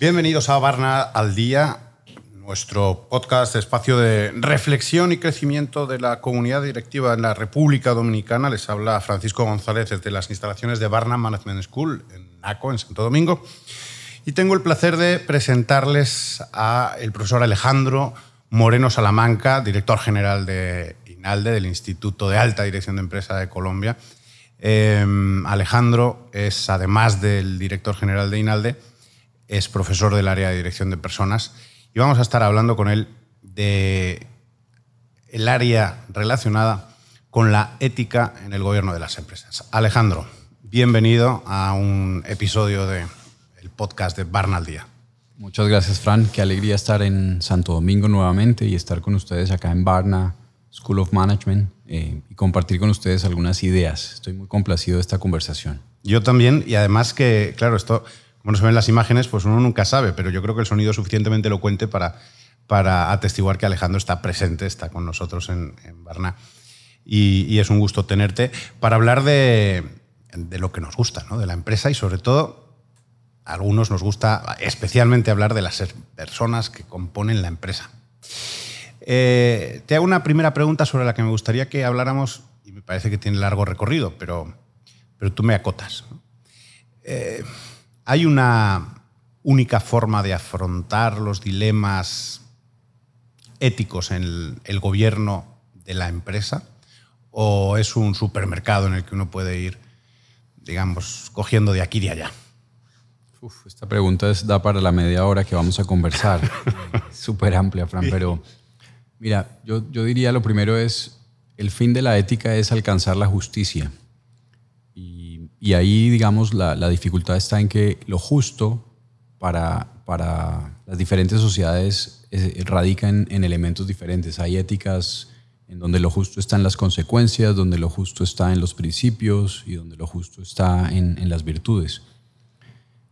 [0.00, 1.78] Bienvenidos a Barna al Día,
[2.34, 8.48] nuestro podcast, espacio de reflexión y crecimiento de la comunidad directiva en la República Dominicana.
[8.48, 13.02] Les habla Francisco González desde las instalaciones de Barna Management School en NACO, en Santo
[13.02, 13.42] Domingo.
[14.24, 18.14] Y tengo el placer de presentarles al profesor Alejandro
[18.50, 23.96] Moreno Salamanca, director general de INALDE, del Instituto de Alta Dirección de Empresa de Colombia.
[24.58, 28.76] Em, Alejandro es, además del director general de INALDE,
[29.48, 31.54] es profesor del área de dirección de personas
[31.94, 33.08] y vamos a estar hablando con él
[33.42, 34.26] de
[35.28, 36.96] el área relacionada
[37.30, 39.68] con la ética en el gobierno de las empresas.
[39.72, 40.26] Alejandro,
[40.62, 43.08] bienvenido a un episodio del
[43.76, 44.86] podcast de Barna al Día.
[45.38, 46.26] Muchas gracias, Fran.
[46.26, 50.34] Qué alegría estar en Santo Domingo nuevamente y estar con ustedes acá en Barna
[50.72, 54.14] School of Management eh, y compartir con ustedes algunas ideas.
[54.14, 55.80] Estoy muy complacido de esta conversación.
[56.02, 58.02] Yo también, y además que, claro, esto
[58.38, 60.66] como no se ven las imágenes, pues uno nunca sabe, pero yo creo que el
[60.66, 62.18] sonido es suficientemente elocuente para,
[62.66, 66.34] para atestiguar que Alejandro está presente, está con nosotros en, en Barna.
[67.04, 69.84] Y, es un gusto tenerte para hablar de,
[70.34, 71.38] de lo que nos gusta, ¿no?
[71.38, 72.67] de la empresa y sobre todo
[73.48, 75.82] a algunos nos gusta especialmente hablar de las
[76.14, 77.90] personas que componen la empresa.
[79.00, 82.82] Eh, te hago una primera pregunta sobre la que me gustaría que habláramos y me
[82.82, 84.54] parece que tiene largo recorrido, pero,
[85.18, 86.04] pero tú me acotas.
[87.02, 87.42] Eh,
[88.04, 89.02] ¿Hay una
[89.42, 92.42] única forma de afrontar los dilemas
[93.60, 96.64] éticos en el, gobierno de la empresa?
[97.30, 99.78] ¿O es un supermercado en el que uno puede ir,
[100.56, 102.30] digamos, cogiendo de aquí y de allá?
[103.66, 106.40] Esta pregunta es, da para la media hora que vamos a conversar.
[107.12, 108.42] Súper amplia, Fran, pero
[109.18, 111.20] mira, yo, yo diría lo primero es,
[111.56, 113.90] el fin de la ética es alcanzar la justicia.
[115.60, 118.84] Y ahí, digamos, la, dificultad está en que lo justo
[119.38, 122.26] para, para las diferentes sociedades
[122.64, 124.38] radica en, elementos diferentes.
[124.38, 125.28] Hay éticas
[125.66, 129.64] en donde lo justo está en las consecuencias, donde lo justo está en los principios
[129.66, 132.02] y donde lo justo está en, las virtudes.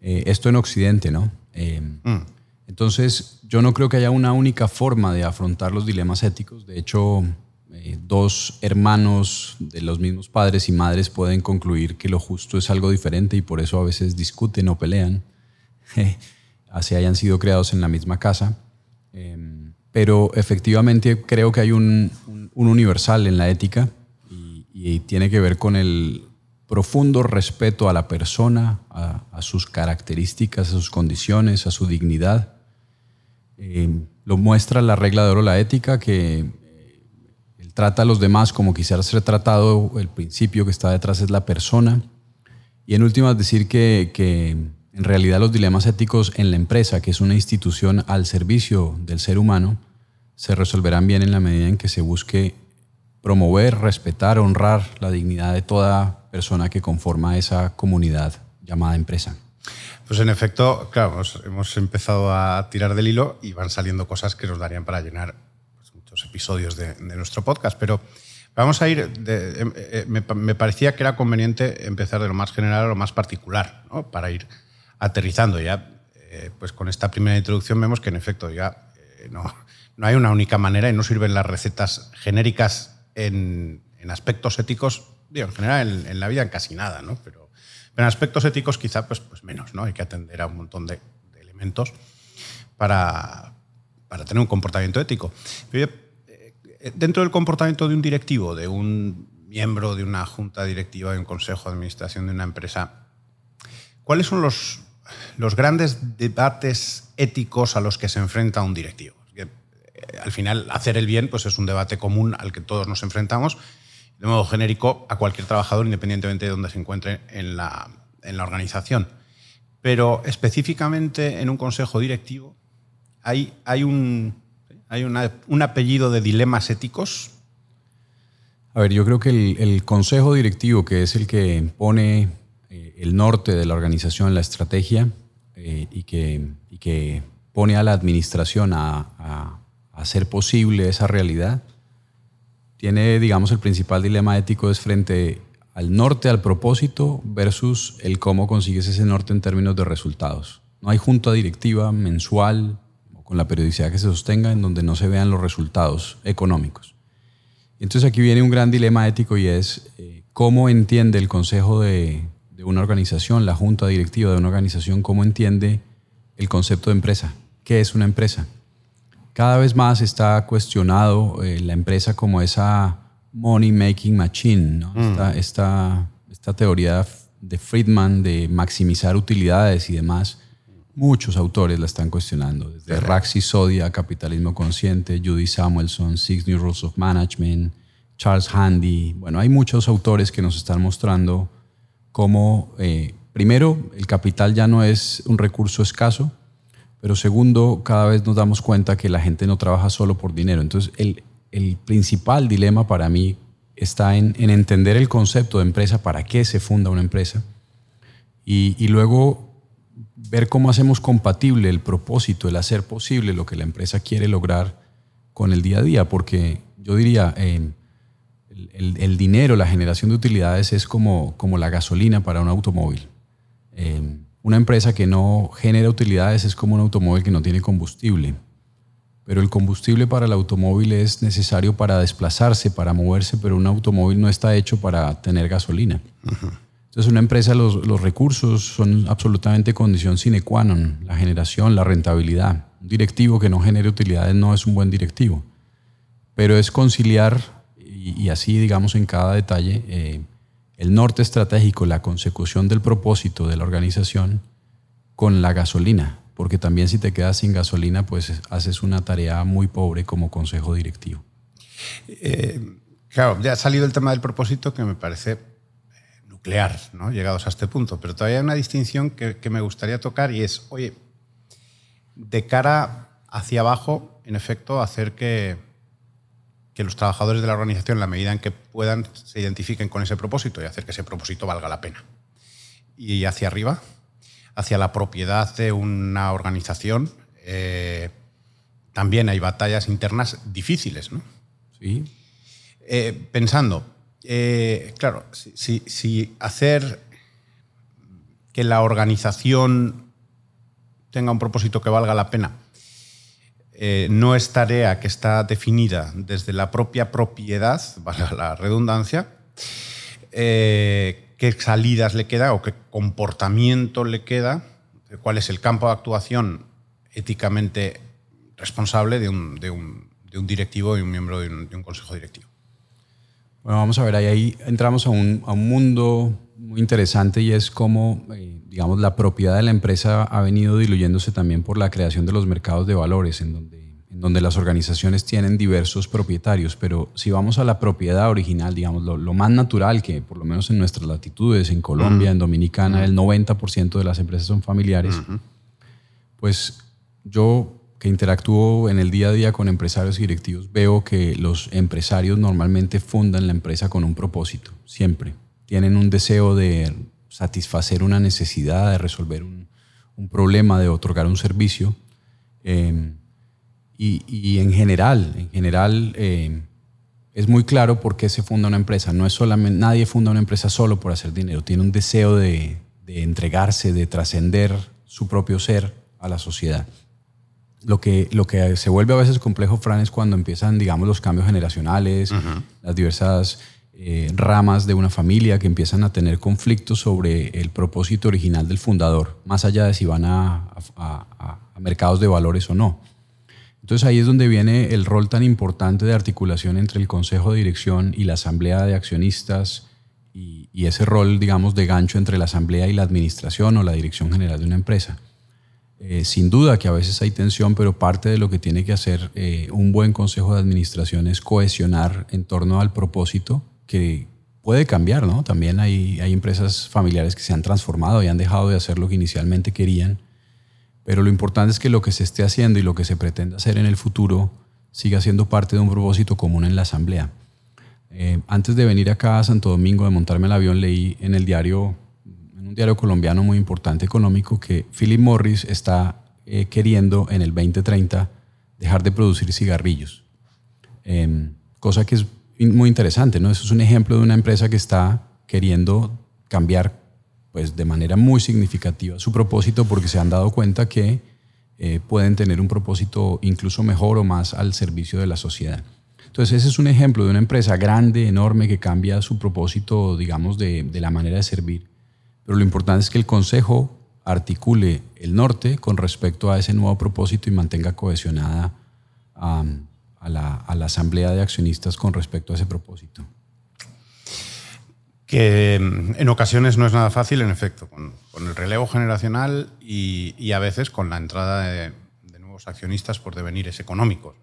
[0.09, 1.33] Eh, esto en Occidente, ¿no?
[1.53, 2.27] Eh, mm.
[2.69, 6.65] Entonces, yo no creo que haya una única forma de afrontar los dilemas éticos.
[6.65, 7.25] De hecho,
[7.72, 12.71] eh, dos hermanos de los mismos padres y madres pueden concluir que lo justo es
[12.71, 15.25] algo diferente y por eso a veces discuten o pelean,
[16.71, 18.56] así hayan sido creados en la misma casa.
[19.12, 22.12] Em, pero efectivamente creo que hay un,
[22.55, 23.88] universal en la ética
[24.73, 26.23] y, tiene que ver con el
[26.66, 32.54] profundo respeto a la persona, a, sus características, a sus condiciones, a su dignidad.
[33.56, 36.50] Em, lo muestra la regla de oro, la ética, que
[37.76, 41.44] trata a los demás como quisiera ser tratado, el principio que está detrás es la
[41.44, 42.00] persona.
[42.87, 47.10] Y en últimas decir que, que en realidad los dilemas éticos en la empresa, que
[47.10, 49.76] es una institución al servicio del ser humano,
[50.37, 52.55] se resolverán bien en la medida en que se busque
[53.21, 59.37] promover, respetar, honrar la dignidad de toda persona que conforma esa comunidad llamada empresa.
[60.07, 64.47] Pues en efecto, claro, hemos empezado a tirar del hilo y van saliendo cosas que
[64.47, 65.35] nos darían para llenar
[66.25, 68.01] episodios de, nuestro podcast, pero
[68.55, 72.85] vamos a ir, em, eh, me, parecía que era conveniente empezar de lo más general
[72.85, 74.47] a lo más particular, para ir
[74.99, 75.91] aterrizando ya.
[76.31, 79.43] Eh, pues con esta primera introducción vemos que en efecto ya eh, no,
[79.97, 85.47] no, hay una única manera y no sirven las recetas genéricas en, aspectos éticos, digo,
[85.48, 87.19] en general en, la vida en casi nada, ¿no?
[87.22, 87.50] pero,
[87.97, 89.84] en aspectos éticos quizá pues, pues menos, ¿no?
[89.84, 91.00] hay que atender a un montón de,
[91.41, 91.94] elementos
[92.76, 93.54] para,
[94.09, 95.32] para tener un comportamiento ético.
[95.70, 95.91] Pero
[96.26, 101.19] eh, dentro del comportamiento de un directivo, de un miembro de una junta directiva, de
[101.19, 103.06] un consejo de administración de una empresa,
[104.04, 104.81] ¿cuáles son los,
[105.38, 109.16] los grandes debates éticos a los que se enfrenta un directivo?
[109.97, 113.03] Eh, al final, hacer el bien pues, es un debate común al que todos nos
[113.03, 113.56] enfrentamos,
[114.19, 117.91] de modo genérico, a cualquier trabajador, independientemente de dónde se encuentre en la,
[118.23, 119.09] en la organización.
[119.81, 122.57] Pero específicamente en un consejo directivo
[123.23, 124.35] hay, hay un,
[124.89, 127.31] ¿Hay un apellido de dilemas éticos?
[128.73, 132.29] A ver, yo creo que el, consejo directivo, que es el que pone
[132.71, 135.09] eh, el norte de la organización, la estrategia,
[135.57, 137.23] eh, y, que, que,
[137.53, 139.61] pone a la administración a,
[139.93, 141.63] hacer posible esa realidad,
[142.76, 145.40] tiene, digamos, el principal dilema ético es frente
[145.75, 150.62] al norte, al propósito, versus el cómo consigues ese norte en términos de resultados.
[150.81, 152.78] No hay junta directiva mensual,
[153.26, 156.94] con la periodicidad que se sostenga en donde no se vean los resultados económicos.
[157.81, 162.29] Entonces aquí viene un gran dilema ético y es eh, cómo entiende el consejo de,
[162.52, 165.81] de, una organización, la junta directiva de una organización, cómo entiende
[166.37, 167.34] el concepto de empresa.
[167.64, 168.46] ¿Qué es una empresa?
[169.37, 172.99] Cada vez más está cuestionado eh, la empresa como esa
[173.33, 174.94] money making machine, ¿no?
[174.94, 175.11] Mm.
[175.11, 177.06] esta, esta, esta teoría
[177.41, 180.38] de Friedman de maximizar utilidades y demás
[180.97, 186.85] Muchos autores la están cuestionando, desde Raxi Sodia, Capitalismo Consciente, Judy Samuelson, Six New Rules
[186.85, 187.75] of Management,
[188.17, 189.12] Charles Handy.
[189.12, 191.50] Bueno, hay muchos autores que nos están mostrando
[192.12, 196.32] cómo, eh, primero, el capital ya no es un recurso escaso,
[197.06, 200.61] pero segundo, cada vez nos damos cuenta que la gente no trabaja solo por dinero.
[200.61, 203.37] Entonces, el, principal dilema para mí
[203.76, 207.44] está en, en, entender el concepto de empresa, para qué se funda una empresa,
[208.44, 209.49] y, luego
[210.17, 214.82] ver cómo hacemos compatible el propósito, el hacer posible lo que la empresa quiere lograr
[215.32, 217.76] con el día a día, porque yo diría, el,
[218.73, 223.06] el, dinero, la generación de utilidades es como, como la gasolina para un automóvil.
[223.76, 228.37] Eh, una empresa que no genera utilidades es como un automóvil que no tiene combustible,
[229.25, 234.20] pero el combustible para el automóvil es necesario para desplazarse, para moverse, pero un automóvil
[234.20, 236.00] no está hecho para tener gasolina.
[236.22, 241.82] Entonces, una empresa, los, los, recursos son absolutamente condición sine qua non, la generación, la
[241.82, 242.66] rentabilidad.
[242.81, 245.43] Un directivo que no genere utilidades no es un buen directivo,
[246.37, 250.20] pero es conciliar, y, así digamos en cada detalle, eh,
[250.76, 254.40] el norte estratégico, la consecución del propósito de la organización
[255.14, 259.67] con la gasolina, porque también si te quedas sin gasolina, pues haces una tarea muy
[259.67, 261.25] pobre como consejo directivo.
[262.08, 262.61] Eh,
[263.08, 265.38] claro, ya ha salido el tema del propósito que me parece
[266.93, 267.11] ¿no?
[267.11, 268.00] llegados a este punto.
[268.00, 270.94] Pero todavía hay una distinción que, me gustaría tocar y es, oye,
[272.14, 275.56] de cara hacia abajo, en efecto, hacer que,
[276.76, 280.02] que los trabajadores de la organización, en la medida en que puedan, se identifiquen con
[280.02, 282.05] ese propósito y hacer que ese propósito valga la pena.
[282.99, 283.81] Y hacia arriba,
[284.55, 288.11] hacia la propiedad de una organización, eh,
[288.93, 291.23] también hay batallas internas difíciles, ¿no?
[291.81, 292.05] Sí.
[292.82, 293.87] Eh, pensando,
[294.25, 297.00] eh, claro, si, hacer
[298.52, 300.12] que la organización
[301.11, 302.52] tenga un propósito que valga la pena
[303.78, 309.28] eh, no es tarea que está definida desde la propia propiedad, valga la redundancia,
[310.32, 314.64] eh, qué salidas le queda o qué comportamiento le queda,
[315.23, 316.67] cuál es el campo de actuación
[317.12, 318.00] éticamente
[318.56, 319.61] responsable de un,
[320.46, 322.46] directivo y un miembro de un consejo directivo.
[323.67, 328.61] Bueno, vamos a ver, ahí, entramos a un, mundo muy interesante y es cómo, eh,
[328.69, 332.47] digamos, la propiedad de la empresa ha venido diluyéndose también por la creación de los
[332.47, 336.76] mercados de valores, en donde, en donde las organizaciones tienen diversos propietarios.
[336.76, 340.70] Pero si vamos a la propiedad original, digamos, lo, más natural, que por lo menos
[340.70, 345.20] en nuestras latitudes, en Colombia, en Dominicana, el 90% de las empresas son familiares,
[346.37, 346.79] pues
[347.25, 351.70] yo que interactúo en el día a día con empresarios y directivos, veo que los
[351.73, 355.35] empresarios normalmente fundan la empresa con un propósito, siempre.
[355.67, 356.95] Tienen un deseo de
[357.29, 359.69] satisfacer una necesidad, de resolver un,
[360.31, 361.95] problema, de otorgar un servicio.
[362.65, 363.13] Eh,
[363.99, 366.63] y, en general, en general eh,
[367.35, 369.13] es muy claro por qué se funda una empresa.
[369.13, 371.63] No es solamente, nadie funda una empresa solo por hacer dinero.
[371.63, 376.87] Tiene un deseo de, de entregarse, de trascender su propio ser a la sociedad.
[377.82, 381.20] Lo que, lo que se vuelve a veces complejo, Fran, es cuando empiezan, digamos, los
[381.20, 382.32] cambios generacionales,
[382.82, 383.61] las diversas
[383.98, 388.76] eh, ramas de una familia que empiezan a tener conflictos sobre el propósito original del
[388.76, 393.00] fundador, más allá de si van a, a, mercados de valores o no.
[393.81, 397.58] Entonces ahí es donde viene el rol tan importante de articulación entre el consejo de
[397.58, 399.86] dirección y la asamblea de accionistas
[400.34, 404.31] y, ese rol, digamos, de gancho entre la asamblea y la administración o la dirección
[404.31, 405.19] general de una empresa.
[406.00, 408.93] Eh, sin duda que a veces hay tensión, pero parte de lo que tiene que
[408.93, 414.26] hacer eh, un buen consejo de administración es cohesionar en torno al propósito que
[414.62, 415.44] puede cambiar, ¿no?
[415.44, 419.08] También hay, hay empresas familiares que se han transformado y han dejado de hacer lo
[419.08, 420.19] que inicialmente querían,
[421.05, 423.56] pero lo importante es que lo que se esté haciendo y lo que se pretenda
[423.56, 424.50] hacer en el futuro
[424.90, 427.31] siga siendo parte de un propósito común en la asamblea.
[428.10, 431.44] Eh, antes de venir acá a Santo Domingo, de montarme el avión, leí en el
[431.44, 437.55] diario un diario colombiano muy importante económico, que Philip Morris está eh, queriendo en el
[437.55, 438.28] 2030
[438.78, 440.24] dejar de producir cigarrillos.
[441.05, 442.26] Em, cosa que es
[442.58, 443.51] muy interesante, ¿no?
[443.51, 447.01] Eso es un ejemplo de una empresa que está queriendo cambiar
[447.53, 451.20] pues, de manera muy significativa su propósito porque se han dado cuenta que
[451.79, 455.82] eh, pueden tener un propósito incluso mejor o más al servicio de la sociedad.
[456.27, 460.58] Entonces ese es un ejemplo de una empresa grande, enorme, que cambia su propósito, digamos,
[460.58, 461.89] de, de la manera de servir.
[462.44, 466.98] Pero lo importante es que el Consejo articule el norte con respecto a ese nuevo
[466.98, 468.75] propósito y mantenga cohesionada
[470.27, 473.25] a, la, a, asamblea de accionistas con respecto a ese propósito.
[475.25, 480.53] Que mm, en ocasiones no es nada fácil, en efecto, con, el relevo generacional y,
[480.53, 481.93] a veces con la entrada de,
[482.39, 484.37] nuevos accionistas por devenires económicos,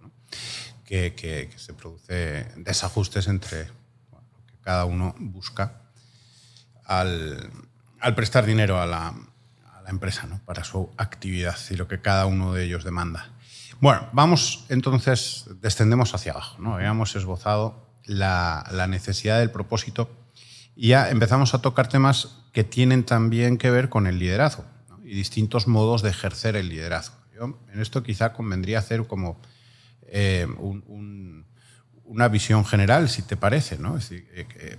[0.85, 3.65] que, se produce desajustes entre
[4.11, 5.81] lo que cada uno busca
[6.85, 7.49] al,
[7.99, 9.15] al prestar dinero a la,
[9.83, 10.39] la empresa ¿no?
[10.45, 13.31] para su actividad y lo que cada uno de ellos demanda.
[13.79, 16.57] Bueno, vamos entonces, descendemos hacia abajo.
[16.73, 20.09] Habíamos esbozado la, necesidad del propósito
[20.75, 24.65] y ya empezamos a tocar temas que tienen también que ver con el liderazgo
[25.03, 27.15] y distintos modos de ejercer el liderazgo.
[27.35, 29.39] Yo, en esto quizá convendría hacer como
[30.07, 31.45] eh, un, un,
[32.03, 33.77] una visión general, si te parece.
[33.77, 33.97] ¿no?
[33.97, 34.77] Es decir, eh,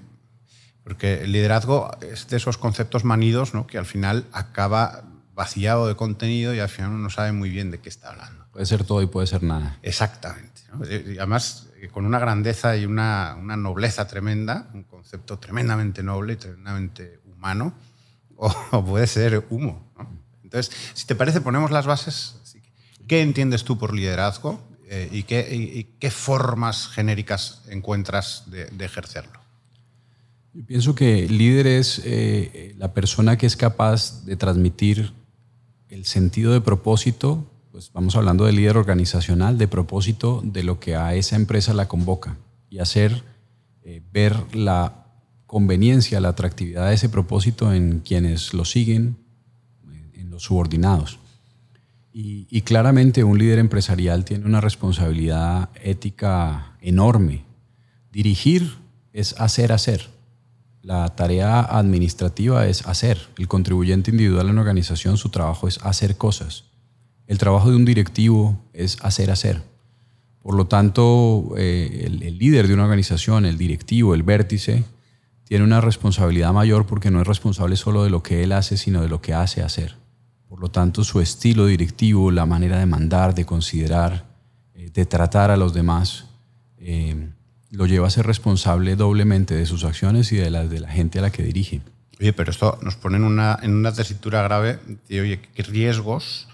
[0.83, 3.67] porque el liderazgo es de esos conceptos manidos ¿no?
[3.67, 7.71] que al final acaba vaciado de contenido y al final uno no sabe muy bien
[7.71, 8.44] de qué está hablando.
[8.55, 9.81] Puede ser todo y puede ser nada.
[9.83, 10.63] Exactamente.
[10.73, 10.87] ¿no?
[10.87, 16.35] Y además, eh, con una grandeza y una, una, nobleza tremenda, un concepto tremendamente noble
[16.35, 17.75] y tremendamente humano,
[18.37, 19.93] o, o puede ser humo.
[19.99, 20.09] ¿no?
[20.45, 22.37] Entonces, si te parece, ponemos las bases.
[23.09, 28.67] ¿Qué entiendes tú por liderazgo eh, y, qué, y, y, qué, formas genéricas encuentras de,
[28.67, 29.41] de ejercerlo?
[30.53, 35.13] Yo pienso que líder es eh, la persona que es capaz de transmitir
[35.89, 40.95] el sentido de propósito, pues vamos hablando de líder organizacional, de propósito de lo que
[40.95, 42.37] a esa empresa la convoca
[42.71, 43.25] y hacer
[43.83, 45.09] eh, ver la
[45.47, 49.17] conveniencia, la atractividad de ese propósito en quienes lo siguen,
[50.13, 51.19] en los subordinados.
[52.13, 57.43] Y, y claramente un líder empresarial tiene una responsabilidad ética enorme.
[58.13, 58.71] Dirigir
[59.13, 60.11] es hacer, hacer
[60.81, 63.31] la tarea administrativa es hacer.
[63.37, 66.67] El contribuyente individual en la organización, su trabajo es hacer cosas.
[67.27, 69.63] El trabajo de un directivo es hacer, hacer.
[70.43, 74.85] Por lo tanto, eh, el, líder de una organización, el directivo, el vértice,
[75.45, 79.01] tiene una responsabilidad mayor porque no es responsable solo de lo que él hace, sino
[79.01, 79.97] de lo que hace hacer.
[80.47, 84.27] Por lo tanto, su estilo directivo, la manera de mandar, de considerar,
[84.75, 86.27] eh, de tratar a los demás,
[86.79, 87.31] eh,
[87.71, 91.19] lo lleva a ser responsable doblemente de sus acciones y de las de la gente
[91.19, 91.81] a la que dirige.
[92.21, 94.79] Oye, pero esto nos pone una, en una tesitura grave
[95.09, 96.49] de, oye, ¿qué riesgos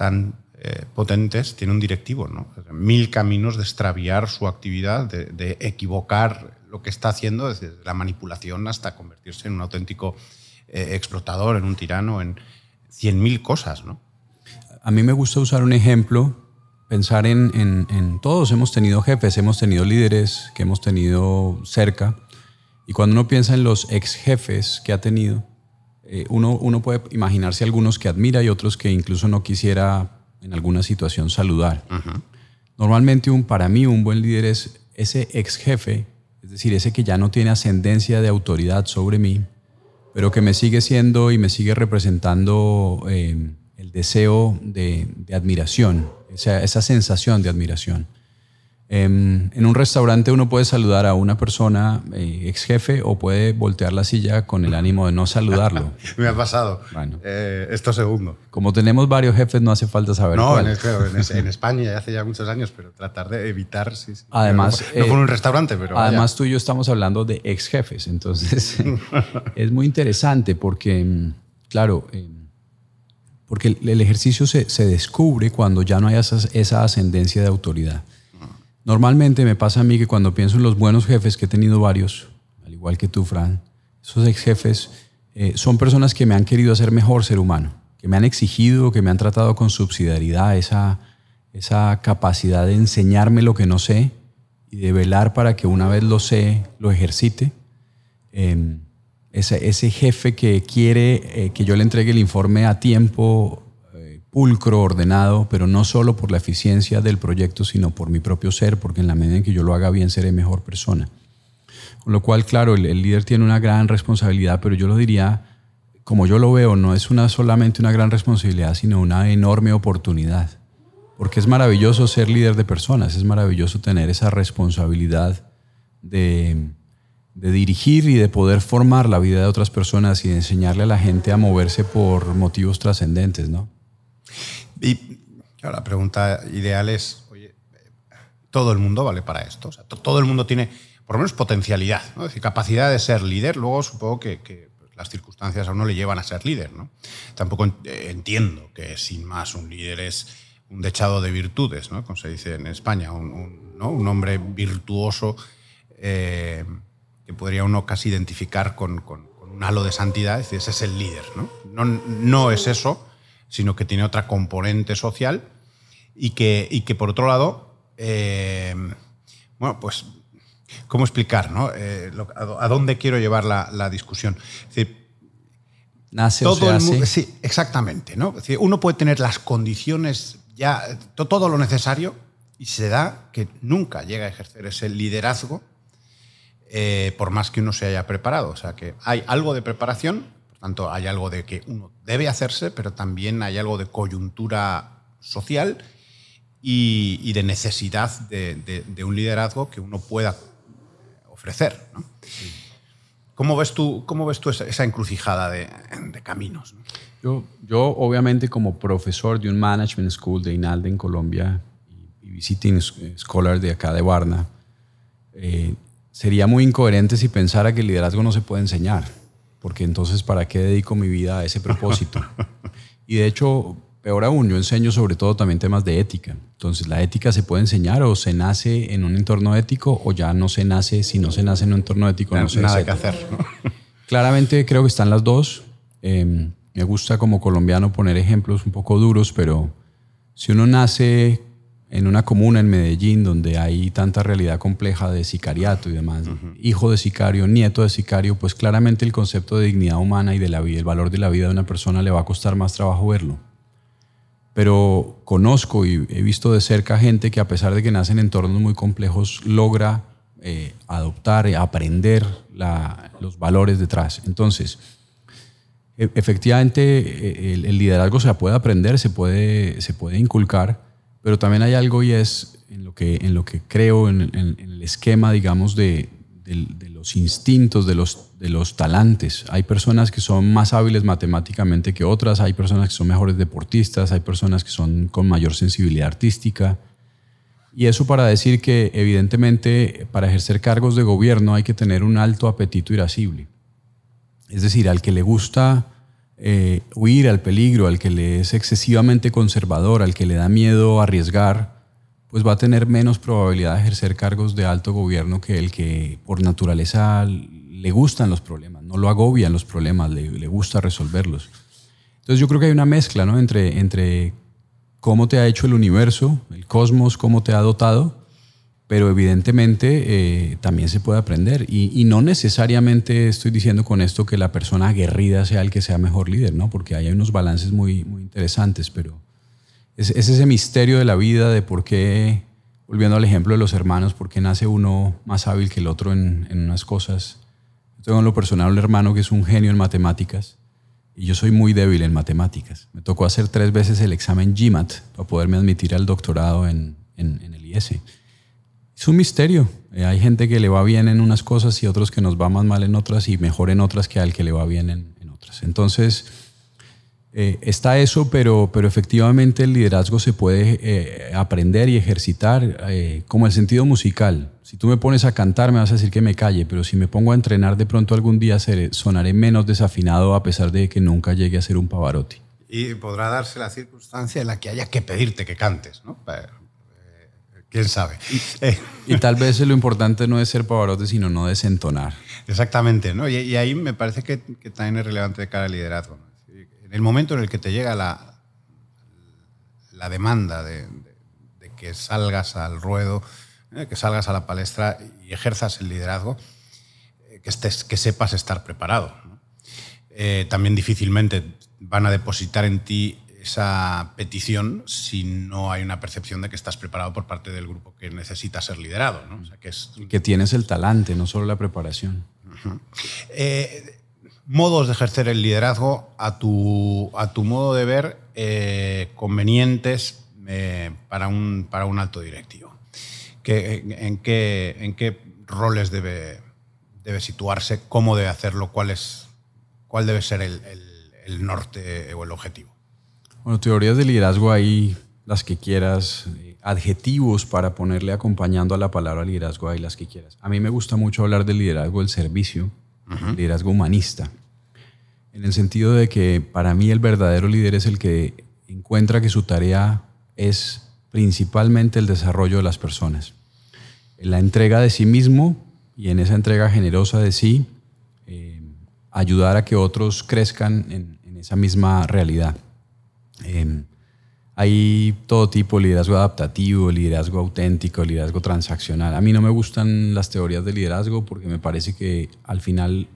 [0.00, 2.26] tan eh, potentes tiene un directivo?
[2.26, 2.46] ¿no?
[2.72, 8.66] Mil caminos de extraviar su actividad, de, equivocar lo que está haciendo, desde la manipulación
[8.66, 10.16] hasta convertirse en un auténtico
[10.68, 12.40] eh, explotador, en un tirano, en
[12.88, 13.84] cien mil cosas.
[13.84, 14.00] ¿no?
[14.82, 16.48] A mí me gusta usar un ejemplo
[16.88, 18.50] pensar en, en, en, todos.
[18.50, 22.16] Hemos tenido jefes, hemos tenido líderes que hemos tenido cerca.
[22.86, 25.44] Y cuando uno piensa en los ex jefes que ha tenido,
[26.12, 30.52] eh, uno, uno puede imaginarse algunos que admira y otros que incluso no quisiera en
[30.52, 31.84] alguna situación saludar.
[31.88, 32.22] Uh -huh.
[32.76, 36.06] Normalmente un, para mí un buen líder es ese ex jefe,
[36.42, 39.42] es decir, ese que ya no tiene ascendencia de autoridad sobre mí,
[40.12, 46.10] pero que me sigue siendo y me sigue representando eh, el deseo de, de admiración,
[46.34, 48.08] esa, esa sensación de admiración.
[48.92, 53.52] Eh, en un restaurante uno puede saludar a una persona eh, ex jefe o puede
[53.52, 55.92] voltear la silla con el ánimo de no saludarlo.
[56.16, 56.80] Me ha pasado.
[56.92, 58.36] Bueno, eh, esto segundo.
[58.50, 60.38] Como tenemos varios jefes, no hace falta saber.
[60.38, 60.66] No, cuál.
[60.66, 63.94] en, en, en, España hace ya muchos años, pero tratar de evitar.
[63.94, 64.24] Sí, sí.
[64.28, 65.96] Además, no, no fue en un restaurante, pero.
[65.96, 66.38] Además, vaya.
[66.38, 68.08] tú y yo estamos hablando de ex jefes.
[68.08, 68.78] Entonces,
[69.54, 71.34] es muy interesante porque, mm,
[71.68, 72.08] claro
[73.46, 78.04] porque el ejercicio se, se, descubre cuando ya no hay esa, esa, ascendencia de autoridad.
[78.90, 81.78] Normalmente me pasa a mí que cuando pienso en los buenos jefes, que he tenido
[81.78, 82.26] varios,
[82.66, 83.60] al igual que tú, Fran,
[84.02, 84.90] esos ex jefes
[85.32, 88.90] eh, son personas que me han querido hacer mejor ser humano, que me han exigido,
[88.90, 90.98] que me han tratado con subsidiariedad, esa,
[91.52, 94.10] esa capacidad de enseñarme lo que no sé
[94.72, 97.52] y de velar para que una vez lo sé, lo ejercite.
[98.32, 98.76] Eh,
[99.30, 103.62] ese, ese jefe que quiere eh, que yo le entregue el informe a tiempo,
[104.30, 108.78] pulcro, ordenado, pero no solo por la eficiencia del proyecto, sino por mi propio ser,
[108.78, 111.08] porque en la medida en que yo lo haga bien seré mejor persona.
[112.00, 115.42] Con lo cual, claro, el, líder tiene una gran responsabilidad, pero yo lo diría,
[116.04, 120.50] como yo lo veo, no es solamente una gran responsabilidad, sino una enorme oportunidad.
[121.18, 125.44] Porque es maravilloso ser líder de personas, es maravilloso tener esa responsabilidad
[126.00, 126.70] de
[127.34, 130.86] de dirigir y de poder formar la vida de otras personas y de enseñarle a
[130.86, 133.68] la gente a moverse por motivos trascendentes, ¿no?
[134.80, 134.96] Y
[135.60, 137.54] claro, la pregunta ideal es, oye,
[138.50, 139.68] todo el mundo vale para esto.
[139.68, 140.70] O sea, todo el mundo tiene,
[141.06, 142.22] por lo menos, potencialidad, ¿no?
[142.22, 143.56] es decir, capacidad de ser líder.
[143.56, 144.38] Luego supongo que,
[144.78, 146.72] pues, las circunstancias a uno le llevan a ser líder.
[146.72, 146.90] ¿no?
[147.34, 150.28] Tampoco eh, entiendo que sin más un líder es
[150.68, 152.04] un dechado de virtudes, ¿no?
[152.04, 153.90] como se dice en España, un, ¿no?
[153.90, 155.36] un hombre virtuoso
[155.98, 156.64] eh,
[157.26, 159.04] que podría uno casi identificar con,
[159.40, 161.24] un halo de santidad, es decir, ese es el líder.
[161.34, 161.50] ¿no?
[161.64, 163.09] No, no es eso,
[163.50, 165.46] sino que tiene otra componente social
[166.14, 168.74] y que, y que por otro lado, eh,
[169.58, 170.06] bueno, pues,
[170.88, 171.50] ¿cómo explicar?
[171.50, 171.70] No?
[171.74, 174.38] Eh, a, dónde quiero llevar la, discusión?
[174.68, 175.00] Es decir,
[176.12, 178.16] Nace todo o se Sí, exactamente.
[178.16, 178.30] ¿no?
[178.30, 180.82] Es decir, uno puede tener las condiciones, ya
[181.14, 182.16] todo lo necesario,
[182.58, 185.62] y se da que nunca llega a ejercer ese liderazgo
[186.72, 188.50] eh, por más que uno se haya preparado.
[188.50, 190.26] O sea, que hay algo de preparación,
[190.60, 195.78] tanto, hay algo de que uno debe hacerse, pero también hay algo de coyuntura social
[196.62, 200.36] y, de necesidad de, un liderazgo que uno pueda
[201.30, 201.80] ofrecer.
[203.34, 205.68] ¿Cómo, ves tú, ¿Cómo ves tú esa, encrucijada de,
[206.22, 206.74] caminos?
[207.22, 212.80] Yo, yo, obviamente, como profesor de un management school de INALDE en Colombia y, visiting
[213.16, 214.46] scholar de acá de Varna,
[215.32, 215.74] eh,
[216.10, 219.19] sería muy incoherente si pensara que el liderazgo no se puede enseñar,
[219.60, 222.20] porque entonces, ¿para qué dedico mi vida a ese propósito?
[223.06, 226.34] y de hecho, Peor aún, yo enseño sobre todo también temas de ética.
[226.52, 230.32] Entonces, ¿la ética se puede enseñar o se nace en un entorno ético o ya
[230.32, 232.90] no se nace, si no se nace en un entorno ético, no, se nada que
[232.90, 233.14] hacer?
[234.08, 235.64] Claramente creo que están las dos.
[236.00, 239.70] Em, me gusta como colombiano poner ejemplos un poco duros, pero
[240.34, 241.42] si uno nace
[241.90, 246.22] en una comuna en Medellín donde hay tanta realidad compleja de sicariato y demás,
[246.60, 250.48] hijo de sicario, nieto de sicario, pues claramente el concepto de dignidad humana y de
[250.48, 252.74] la vida, el valor de la vida de una persona le va a costar más
[252.74, 253.38] trabajo verlo.
[254.54, 258.20] Pero conozco y he visto de cerca gente que a pesar de que nace en
[258.20, 260.04] entornos muy complejos, logra
[260.42, 262.24] eh, adoptar, eh, aprender
[263.20, 264.22] los valores detrás.
[264.26, 264.78] Entonces,
[265.98, 270.89] e, efectivamente, e, el, liderazgo se puede aprender, se puede, se puede inculcar,
[271.22, 274.82] pero también hay algo y es en lo que, en lo que creo, en el
[274.82, 276.08] esquema, digamos, de,
[276.56, 279.44] de, los instintos, de los, de los talantes.
[279.50, 284.10] Hay personas que son más hábiles matemáticamente que otras, hay personas que son mejores deportistas,
[284.12, 286.78] hay personas que son con mayor sensibilidad artística.
[287.72, 292.18] Y eso para decir que evidentemente para ejercer cargos de gobierno hay que tener un
[292.18, 293.46] alto apetito irascible.
[294.48, 295.86] Es decir, al que le gusta
[296.42, 301.02] eh, huir al peligro, al que le es excesivamente conservador, al que le da miedo
[301.02, 301.84] arriesgar,
[302.28, 306.18] pues va a tener menos probabilidad de ejercer cargos de alto gobierno que el que
[306.24, 311.50] por naturaleza le gustan los problemas, no lo agobian los problemas, le, gusta resolverlos.
[312.20, 313.38] Entonces yo creo que hay una mezcla ¿no?
[313.38, 314.32] entre, entre
[315.00, 318.19] cómo te ha hecho el universo, el cosmos, cómo te ha dotado,
[318.90, 320.02] pero evidentemente
[320.50, 321.64] eh, también se puede aprender.
[321.68, 325.80] Y, y, no necesariamente estoy diciendo con esto que la persona aguerrida sea el que
[325.80, 326.70] sea mejor líder, ¿no?
[326.70, 329.16] porque hay unos balances muy, muy interesantes, pero
[329.96, 332.42] es, ese misterio de la vida, de por qué,
[332.88, 336.12] volviendo al ejemplo de los hermanos, por qué nace uno más hábil que el otro
[336.12, 337.38] en, unas cosas.
[337.98, 340.58] Yo tengo en lo personal un hermano que es un genio en matemáticas
[341.14, 342.88] y yo soy muy débil en matemáticas.
[342.92, 347.64] Me tocó hacer tres veces el examen GMAT para poderme admitir al doctorado en, el
[347.64, 348.00] IS.
[349.00, 349.66] Es un misterio.
[349.94, 352.50] Eh, hay gente que le va bien en unas cosas y otros que nos va
[352.50, 355.30] más mal en otras y mejor en otras que al que le va bien en,
[355.30, 355.62] otras.
[355.62, 356.26] Entonces,
[357.32, 362.76] eh, está eso, pero, pero efectivamente el liderazgo se puede eh, aprender y ejercitar
[363.26, 364.52] como el sentido musical.
[364.62, 366.98] Si tú me pones a cantar me vas a decir que me calle, pero si
[366.98, 371.00] me pongo a entrenar de pronto algún día sonaré menos desafinado a pesar de que
[371.00, 372.36] nunca llegue a ser un Pavarotti.
[372.68, 376.18] Y podrá darse la circunstancia en la que haya que pedirte que cantes, ¿no?
[377.70, 378.18] Quién sabe.
[379.06, 382.14] Y, tal vez lo importante no es ser Pavarotti, sino no desentonar.
[382.46, 383.28] Exactamente, ¿no?
[383.28, 386.16] Y, ahí me parece que, que, también es relevante de cara al liderazgo.
[386.16, 386.30] ¿no?
[386.90, 388.30] en el momento en el que te llega la,
[389.92, 390.88] la demanda de,
[391.76, 393.22] que salgas al ruedo,
[393.76, 396.36] eh, que salgas a la palestra y ejerzas el liderazgo,
[397.28, 399.14] eh, que, estés, que sepas estar preparado.
[400.10, 401.44] Eh, también difícilmente
[401.78, 406.76] van a depositar en ti esa petición si no hay una percepción de que estás
[406.76, 409.22] preparado por parte del grupo que necesita ser liderado.
[409.60, 409.92] que, es...
[410.08, 412.24] que tienes el talante, no solo la preparación
[414.50, 420.90] modos de ejercer el liderazgo a tu, a tu modo de ver eh, convenientes eh,
[421.08, 422.76] para, un, para un alto directivo?
[423.44, 426.40] en, qué, ¿En qué roles debe,
[427.04, 427.80] debe situarse?
[427.88, 428.72] ¿Cómo debe hacerlo?
[428.72, 429.28] ¿Cuál, es,
[429.92, 430.60] debe ser el,
[431.38, 432.69] norte o el objetivo?
[433.44, 436.26] Bueno, teorías de liderazgo hay las que quieras,
[436.62, 440.36] adjetivos para ponerle acompañando a la palabra liderazgo, hay las que quieras.
[440.40, 442.70] A mí me gusta mucho hablar del liderazgo del servicio,
[443.36, 444.30] liderazgo humanista,
[445.32, 449.28] en el sentido de que para mí el verdadero líder es el que encuentra que
[449.28, 450.02] su tarea
[450.36, 453.34] es principalmente el desarrollo de las personas,
[454.18, 455.56] la entrega de sí mismo
[455.96, 457.66] y en esa entrega generosa de sí,
[458.26, 458.62] eh,
[459.10, 462.54] ayudar a que otros crezcan en, esa misma realidad.
[463.44, 463.82] Eh,
[464.60, 469.14] hay todo tipo de liderazgo adaptativo, liderazgo auténtico, liderazgo transaccional.
[469.14, 473.08] A mí no me gustan las teorías de liderazgo porque me parece que al final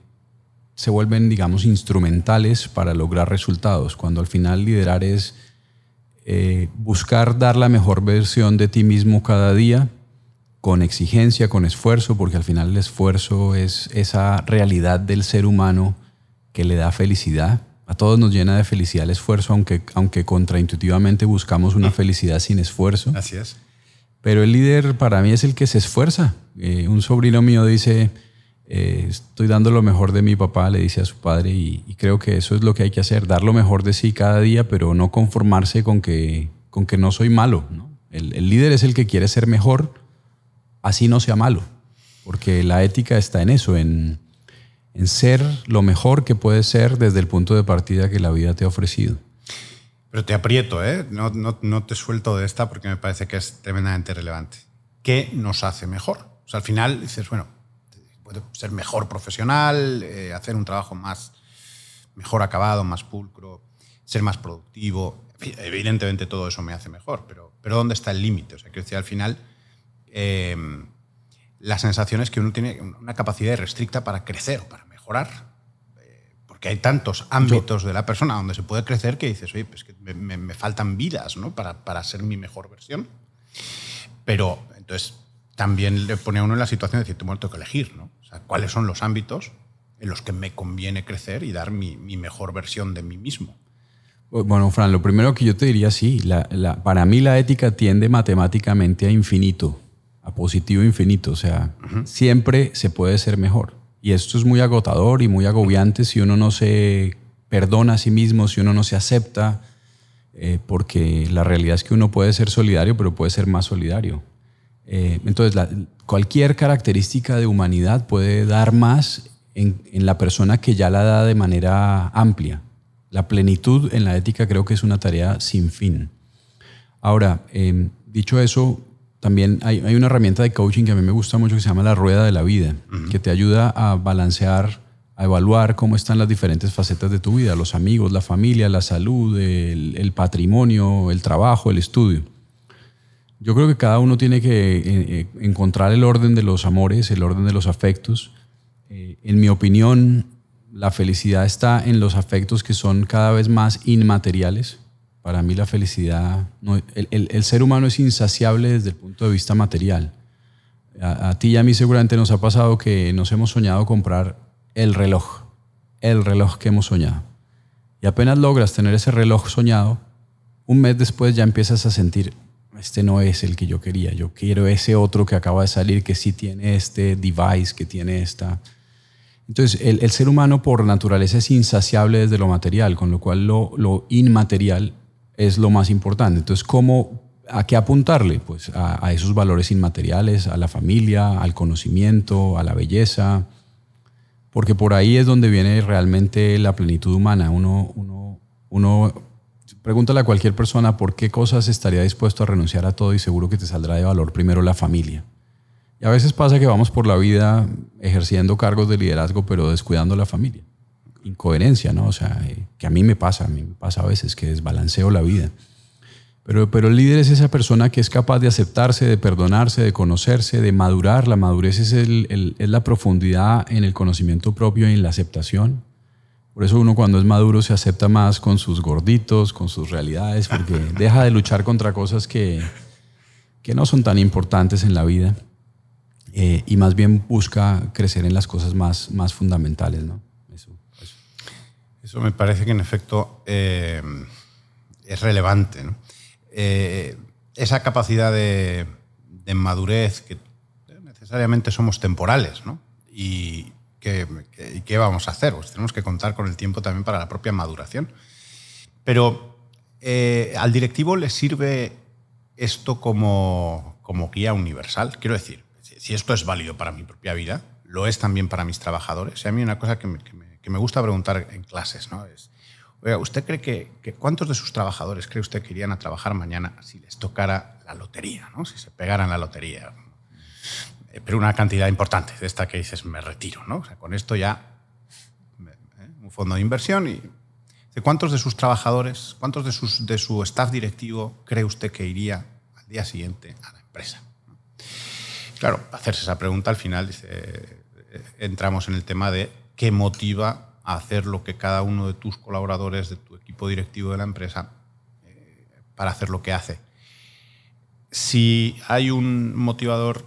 [0.74, 5.34] se vuelven, digamos, instrumentales para lograr resultados, cuando al final liderar es
[6.24, 9.88] eh, buscar dar la mejor versión de ti mismo cada día,
[10.62, 15.94] con exigencia, con esfuerzo, porque al final el esfuerzo es esa realidad del ser humano
[16.52, 21.24] que le da felicidad a todos nos llena de felicidad el esfuerzo, aunque, aunque contraintuitivamente
[21.24, 23.12] buscamos una felicidad sin esfuerzo.
[23.14, 23.56] Así es.
[24.22, 26.34] Pero el líder para mí es el que se esfuerza.
[26.58, 28.10] Eh, un sobrino mío dice,
[28.66, 32.18] eh, estoy dando lo mejor de mi papá, le dice a su padre, y, creo
[32.18, 34.66] que eso es lo que hay que hacer, dar lo mejor de sí cada día,
[34.66, 37.68] pero no conformarse con que, con que no soy malo.
[38.10, 39.92] El, el líder es el que quiere ser mejor,
[40.80, 41.62] así no sea malo,
[42.24, 44.23] porque la ética está en eso, en
[44.94, 48.54] en ser lo mejor que puedes ser desde el punto de partida que la vida
[48.54, 49.18] te ha ofrecido.
[50.10, 51.04] Pero te aprieto, ¿eh?
[51.10, 54.58] no, no, te suelto de esta porque me parece que es tremendamente relevante.
[55.02, 56.18] ¿Qué nos hace mejor?
[56.46, 57.48] O sea, al final dices, bueno,
[58.22, 61.32] puede ser mejor profesional, eh, hacer un trabajo más,
[62.14, 63.60] mejor acabado, más pulcro,
[64.04, 65.28] ser más productivo.
[65.40, 68.54] Evidentemente todo eso me hace mejor, pero, pero ¿dónde está el límite?
[68.54, 69.38] O sea, quiero decir, al final...
[70.06, 70.56] Eh,
[71.64, 75.28] la sensación es que uno tiene una capacidad restricta para crecer para mejorar.
[76.00, 79.66] Eh, porque hay tantos ámbitos de la persona donde se puede crecer que dices, oye,
[79.66, 81.54] pues que me, faltan vidas ¿no?
[81.54, 83.06] para, para, ser mi mejor versión.
[84.24, 85.14] Pero entonces
[85.56, 88.10] también le pone a uno en la situación de decir, tengo que elegir, ¿no?
[88.22, 89.52] O sea, cuáles son los ámbitos
[90.00, 93.54] en los que me conviene crecer y dar mi, mi mejor versión de mí mismo.
[94.30, 98.08] Bueno, Fran, lo primero que yo te diría, sí, la, para mí la ética tiende
[98.08, 99.78] matemáticamente a infinito
[100.24, 101.30] a positivo infinito.
[101.30, 103.74] O sea, siempre se puede ser mejor.
[104.04, 107.16] Y esto es muy agotador y muy agobiante si uno no se
[107.48, 109.62] perdona a sí mismo, si uno no se acepta,
[110.34, 114.22] eh, porque la realidad es que uno puede ser solidario, pero puede ser más solidario.
[114.84, 115.58] Eh, entonces,
[116.04, 121.34] cualquier característica de humanidad puede dar más en, la persona que ya la da de
[121.34, 122.60] manera amplia.
[123.08, 126.10] La plenitud en la ética creo que es una tarea sin fin.
[127.00, 128.82] Ahora, eh, dicho eso,
[129.24, 131.82] también hay, una herramienta de coaching que a mí me gusta mucho que se llama
[131.82, 132.76] la rueda de la vida,
[133.10, 134.82] que te ayuda a balancear,
[135.16, 138.82] a evaluar cómo están las diferentes facetas de tu vida, los amigos, la familia, la
[138.82, 142.20] salud, el, patrimonio, el trabajo, el estudio.
[143.40, 147.10] Yo creo que cada uno tiene que eh, eh, encontrar el orden de los amores,
[147.10, 148.30] el orden de los afectos.
[148.90, 150.26] Eh, en mi opinión,
[150.70, 154.83] la felicidad está en los afectos que son cada vez más inmateriales
[155.24, 156.50] para mí la felicidad,
[156.94, 160.12] el, ser humano es insaciable desde el punto de vista material.
[161.00, 164.36] A, ti y a mí seguramente nos ha pasado que nos hemos soñado comprar
[164.74, 165.44] el reloj,
[166.02, 167.22] el reloj que hemos soñado.
[168.02, 169.98] Y apenas logras tener ese reloj soñado,
[170.66, 172.34] un mes después ya empiezas a sentir,
[172.78, 176.04] este no es el que yo quería, yo quiero ese otro que acaba de salir,
[176.04, 178.60] que sí tiene este device, que tiene esta...
[179.48, 183.72] Entonces, el, ser humano por naturaleza es insaciable desde lo material, con lo cual lo,
[183.78, 184.92] lo inmaterial
[185.36, 186.38] es lo más importante.
[186.38, 188.40] Entonces, ¿cómo, ¿a qué apuntarle?
[188.40, 193.46] Pues a, esos valores inmateriales, a la familia, al conocimiento, a la belleza,
[194.50, 197.50] porque por ahí es donde viene realmente la plenitud humana.
[197.50, 199.12] Uno, uno, uno
[199.82, 203.48] pregúntale a cualquier persona por qué cosas estaría dispuesto a renunciar a todo y seguro
[203.48, 205.24] que te saldrá de valor primero la familia.
[206.00, 207.68] Y a veces pasa que vamos por la vida
[208.00, 210.62] ejerciendo cargos de liderazgo pero descuidando la familia
[211.24, 212.06] incoherencia, ¿no?
[212.06, 214.46] O sea, eh, que a mí me pasa, a mí me pasa a veces que
[214.46, 215.50] desbalanceo la vida.
[216.44, 219.92] Pero, pero el líder es esa persona que es capaz de aceptarse, de perdonarse, de
[219.94, 221.26] conocerse, de madurar.
[221.26, 225.82] La madurez es, el, es la profundidad en el conocimiento propio y en la aceptación.
[226.52, 230.48] Por eso uno cuando es maduro se acepta más con sus gorditos, con sus realidades,
[230.48, 232.62] porque deja de luchar contra cosas que,
[233.62, 235.34] que no son tan importantes en la vida
[236.34, 240.04] eh, y más bien busca crecer en las cosas más, más fundamentales.
[240.04, 240.20] ¿no?
[242.20, 244.02] Me parece que en efecto eh,
[245.04, 245.84] es relevante.
[246.50, 247.16] Eh,
[247.56, 248.86] esa capacidad de,
[249.54, 250.38] madurez que
[251.02, 252.78] necesariamente somos temporales, ¿no?
[253.08, 254.26] Y ¿qué,
[254.98, 255.54] vamos a hacer?
[255.54, 258.12] Pues tenemos que contar con el tiempo también para la propia maduración.
[259.04, 259.58] Pero
[260.00, 261.92] eh, ¿al directivo le sirve
[262.56, 263.98] esto como,
[264.32, 265.18] guía universal?
[265.18, 268.78] Quiero decir, si esto es válido para mi propia vida, lo es también para mis
[268.78, 269.44] trabajadores.
[269.44, 272.24] Y a mí una cosa que que me, gusta preguntar en clases ¿no?
[272.26, 272.50] es,
[273.02, 276.34] oiga, ¿usted cree que, que, cuántos de sus trabajadores cree usted que irían a trabajar
[276.34, 278.64] mañana si les tocara la lotería, ¿no?
[278.64, 279.94] si se pegaran la lotería?
[281.12, 283.64] Eh, pero una cantidad importante, de esta que dices, me retiro.
[283.66, 283.76] ¿no?
[283.78, 284.78] O sea, con esto ya,
[285.60, 286.08] ¿eh?
[286.22, 287.20] un fondo de inversión y...
[288.02, 292.44] ¿Cuántos de sus trabajadores, cuántos de, sus, de su staff directivo cree usted que iría
[292.74, 294.20] al día siguiente a la empresa?
[295.60, 297.84] Claro, hacerse esa pregunta al final dice,
[298.38, 302.36] entramos en el tema de qué motiva a hacer lo que cada uno de tus
[302.36, 304.70] colaboradores, de tu equipo directivo de la empresa,
[305.24, 306.78] eh, para hacer lo que hace.
[308.10, 310.24] Si hay un motivador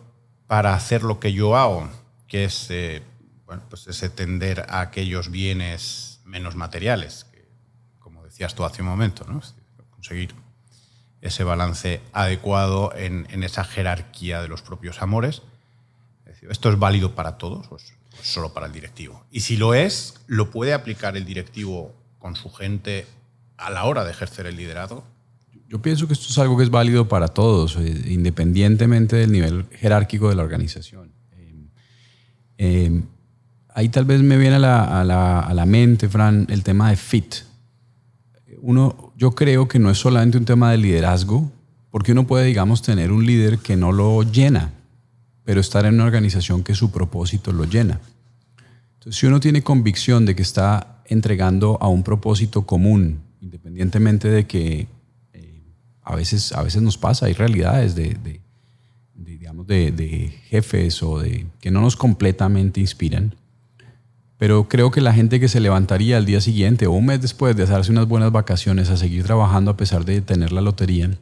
[0.48, 1.90] para hacer lo que yo hago,
[2.28, 3.04] que es eh,
[3.46, 7.48] bueno, pues ese tender a aquellos bienes menos materiales, que,
[8.00, 9.42] como decías tú hace un momento, ¿no?
[9.92, 10.36] conseguir
[11.22, 15.42] ese balance adecuado en, esa jerarquía de los propios amores,
[16.50, 17.68] ¿Esto es válido para todos
[18.22, 19.24] solo para el directivo?
[19.32, 23.06] Y si lo es, ¿lo puede aplicar el directivo con su gente
[23.58, 25.04] a la hora de ejercer el liderazgo?
[25.68, 29.66] Yo pienso que esto es algo que es válido para todos, eh, independientemente del nivel
[29.72, 31.12] jerárquico de la organización.
[31.38, 31.68] Eh,
[32.58, 33.02] eh,
[33.74, 36.90] ahí tal vez me viene a la, a, la, a la, mente, Fran, el tema
[36.90, 37.36] de fit.
[38.62, 41.52] Uno, yo creo que no es solamente un tema de liderazgo,
[41.92, 44.72] porque uno puede, digamos, tener un líder que no lo llena
[45.48, 48.02] pero estar en una organización que su propósito lo llena.
[48.96, 54.46] Entonces, si uno tiene convicción de que está entregando a un propósito común, independientemente de
[54.46, 54.90] que
[55.32, 55.62] eh,
[56.04, 58.42] a, veces, a veces nos pasa, hay realidades de, de,
[59.16, 63.34] de digamos, de, jefes o de que no nos completamente inspiran,
[64.38, 67.56] pero creo que la gente que se levantaría al día siguiente o un mes después
[67.56, 71.18] de hacerse unas buenas vacaciones a seguir trabajando a pesar de tener la lotería,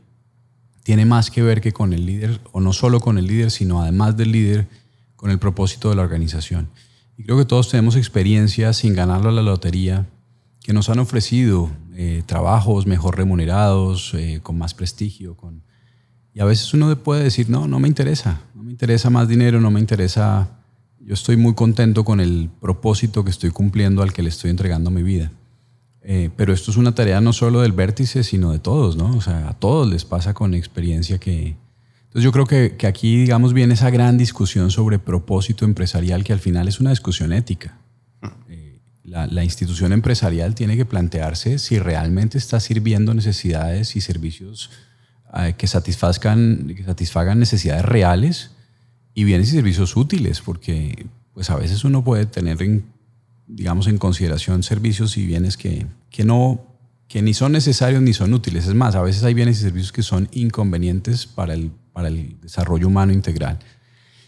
[0.86, 3.82] tiene más que ver que con el líder, o no solo con el líder, sino
[3.82, 4.68] además del líder,
[5.16, 6.70] con el propósito de la organización.
[7.18, 10.06] Y creo que todos tenemos experiencias sin ganarlo a la lotería
[10.62, 15.36] que nos han ofrecido eh, trabajos mejor remunerados, eh, con más prestigio.
[15.36, 15.64] Con...
[16.36, 19.60] Y a veces uno puede decir, no, no me interesa, no me interesa más dinero,
[19.60, 20.50] no me interesa,
[21.00, 24.92] yo estoy muy contento con el propósito que estoy cumpliendo al que le estoy entregando
[24.92, 25.32] mi vida.
[26.08, 29.16] Eh, pero esto es una tarea no solo del vértice, sino de todos, ¿no?
[29.18, 31.58] O sea, a todos les pasa con experiencia que...
[32.04, 36.32] Entonces yo creo que, que aquí, digamos, viene esa gran discusión sobre propósito empresarial que
[36.32, 37.80] al final es una discusión ética.
[38.48, 44.70] Eh, la, la, institución empresarial tiene que plantearse si realmente está sirviendo necesidades y servicios
[45.38, 48.52] eh, que, satisfazcan, que satisfagan necesidades reales
[49.16, 52.86] y bienes y servicios útiles, porque pues a veces uno puede tener en
[53.48, 56.66] digamos, en consideración servicios y bienes que, que, no,
[57.08, 58.68] que ni son necesarios ni son útiles.
[58.68, 62.40] Es más, a veces hay bienes y servicios que son inconvenientes para el, para el
[62.42, 63.60] desarrollo humano integral.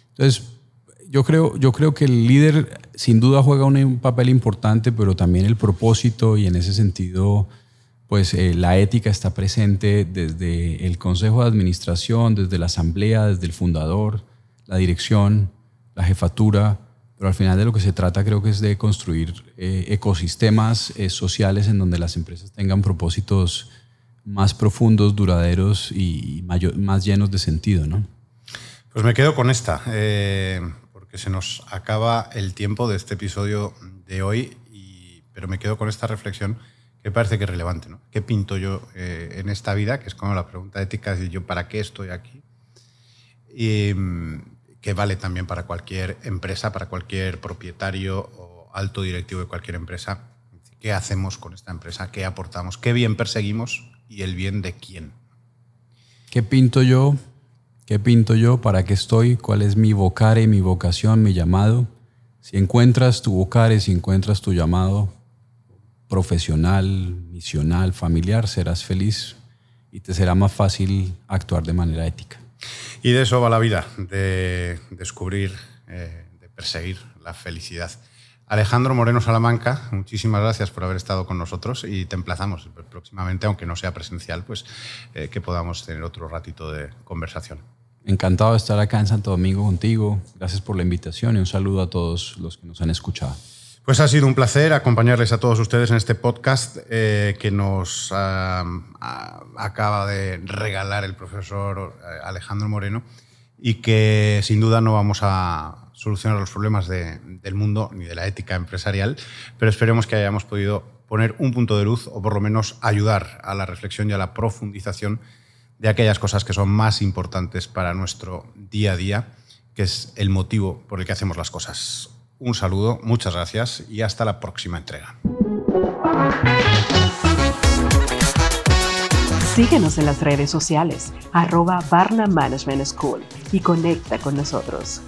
[0.10, 0.44] Entonces,
[1.10, 5.46] yo creo, yo creo que el líder sin duda juega un papel importante, pero también
[5.46, 7.48] el propósito y en ese sentido,
[8.08, 13.46] pues eh, la ética está presente desde el consejo de administración, desde la asamblea, desde
[13.46, 14.24] el fundador,
[14.66, 15.52] la dirección,
[15.96, 16.87] la jefatura,
[17.18, 20.94] pero al final de lo que se trata creo que es de construir eh, ecosistemas
[20.98, 23.72] eh, sociales en donde las empresas tengan propósitos
[24.24, 28.06] más profundos, duraderos y mayor, más llenos de sentido, ¿no?
[28.92, 33.74] Pues me quedo con esta, eh, porque se nos acaba el tiempo de este episodio
[34.06, 36.58] de hoy, y, pero me quedo con esta reflexión
[37.02, 37.90] que parece que es relevante.
[37.90, 38.02] ¿no?
[38.12, 40.00] ¿Qué pinto yo en esta vida?
[40.00, 42.42] Que es como la pregunta ética, es yo para qué estoy aquí.
[43.56, 43.94] Y,
[44.88, 50.30] que vale también para cualquier empresa, para cualquier propietario o alto directivo de cualquier empresa.
[50.80, 52.10] ¿Qué hacemos con esta empresa?
[52.10, 52.78] ¿Qué aportamos?
[52.78, 53.84] ¿Qué bien perseguimos?
[54.08, 55.12] ¿Y el bien de quién?
[56.30, 57.18] ¿Qué pinto yo?
[57.86, 58.62] ¿Qué pinto yo?
[58.62, 59.36] ¿Para qué estoy?
[59.36, 61.86] ¿Cuál es mi vocare, mi vocación, mi llamado?
[62.40, 65.10] Si encuentras tu vocare, si encuentras tu llamado
[66.08, 66.88] profesional,
[67.30, 69.36] misional, familiar, serás feliz
[69.92, 72.40] y te será más fácil actuar de manera ética.
[73.04, 75.56] Y de eso va la vida, de descubrir,
[75.88, 77.92] eh, de perseguir la felicidad.
[78.48, 83.66] Alejandro Moreno Salamanca, muchísimas gracias por haber estado con nosotros y te emplazamos próximamente, aunque
[83.66, 84.66] no sea presencial, pues
[85.14, 87.60] eh, que podamos tener otro ratito de conversación.
[88.06, 90.22] Encantado de estar acá en Santo Domingo contigo.
[90.36, 93.36] Gracias por la invitación y un saludo a todos los que nos han escuchado.
[93.88, 98.12] Pues ha sido un placer acompañarles a todos ustedes en este podcast eh, que nos
[98.12, 103.04] acaba de regalar el profesor eh, Alejandro Moreno
[103.58, 108.28] y que sin duda no vamos a solucionar los problemas del mundo ni de la
[108.28, 109.16] ética empresarial,
[109.58, 113.40] pero esperemos que hayamos podido poner un punto de luz o por lo menos ayudar
[113.42, 115.22] a la reflexión y a la profundización
[115.80, 119.28] de aquellas cosas que son más importantes para nuestro día a día,
[119.76, 122.17] que es el motivo por el que hacemos las cosas.
[122.40, 125.16] Un saludo, muchas gracias y hasta la próxima entrega.
[129.56, 135.02] Síguenos en las redes sociales, arroba Barna Management School y conecta con nosotros.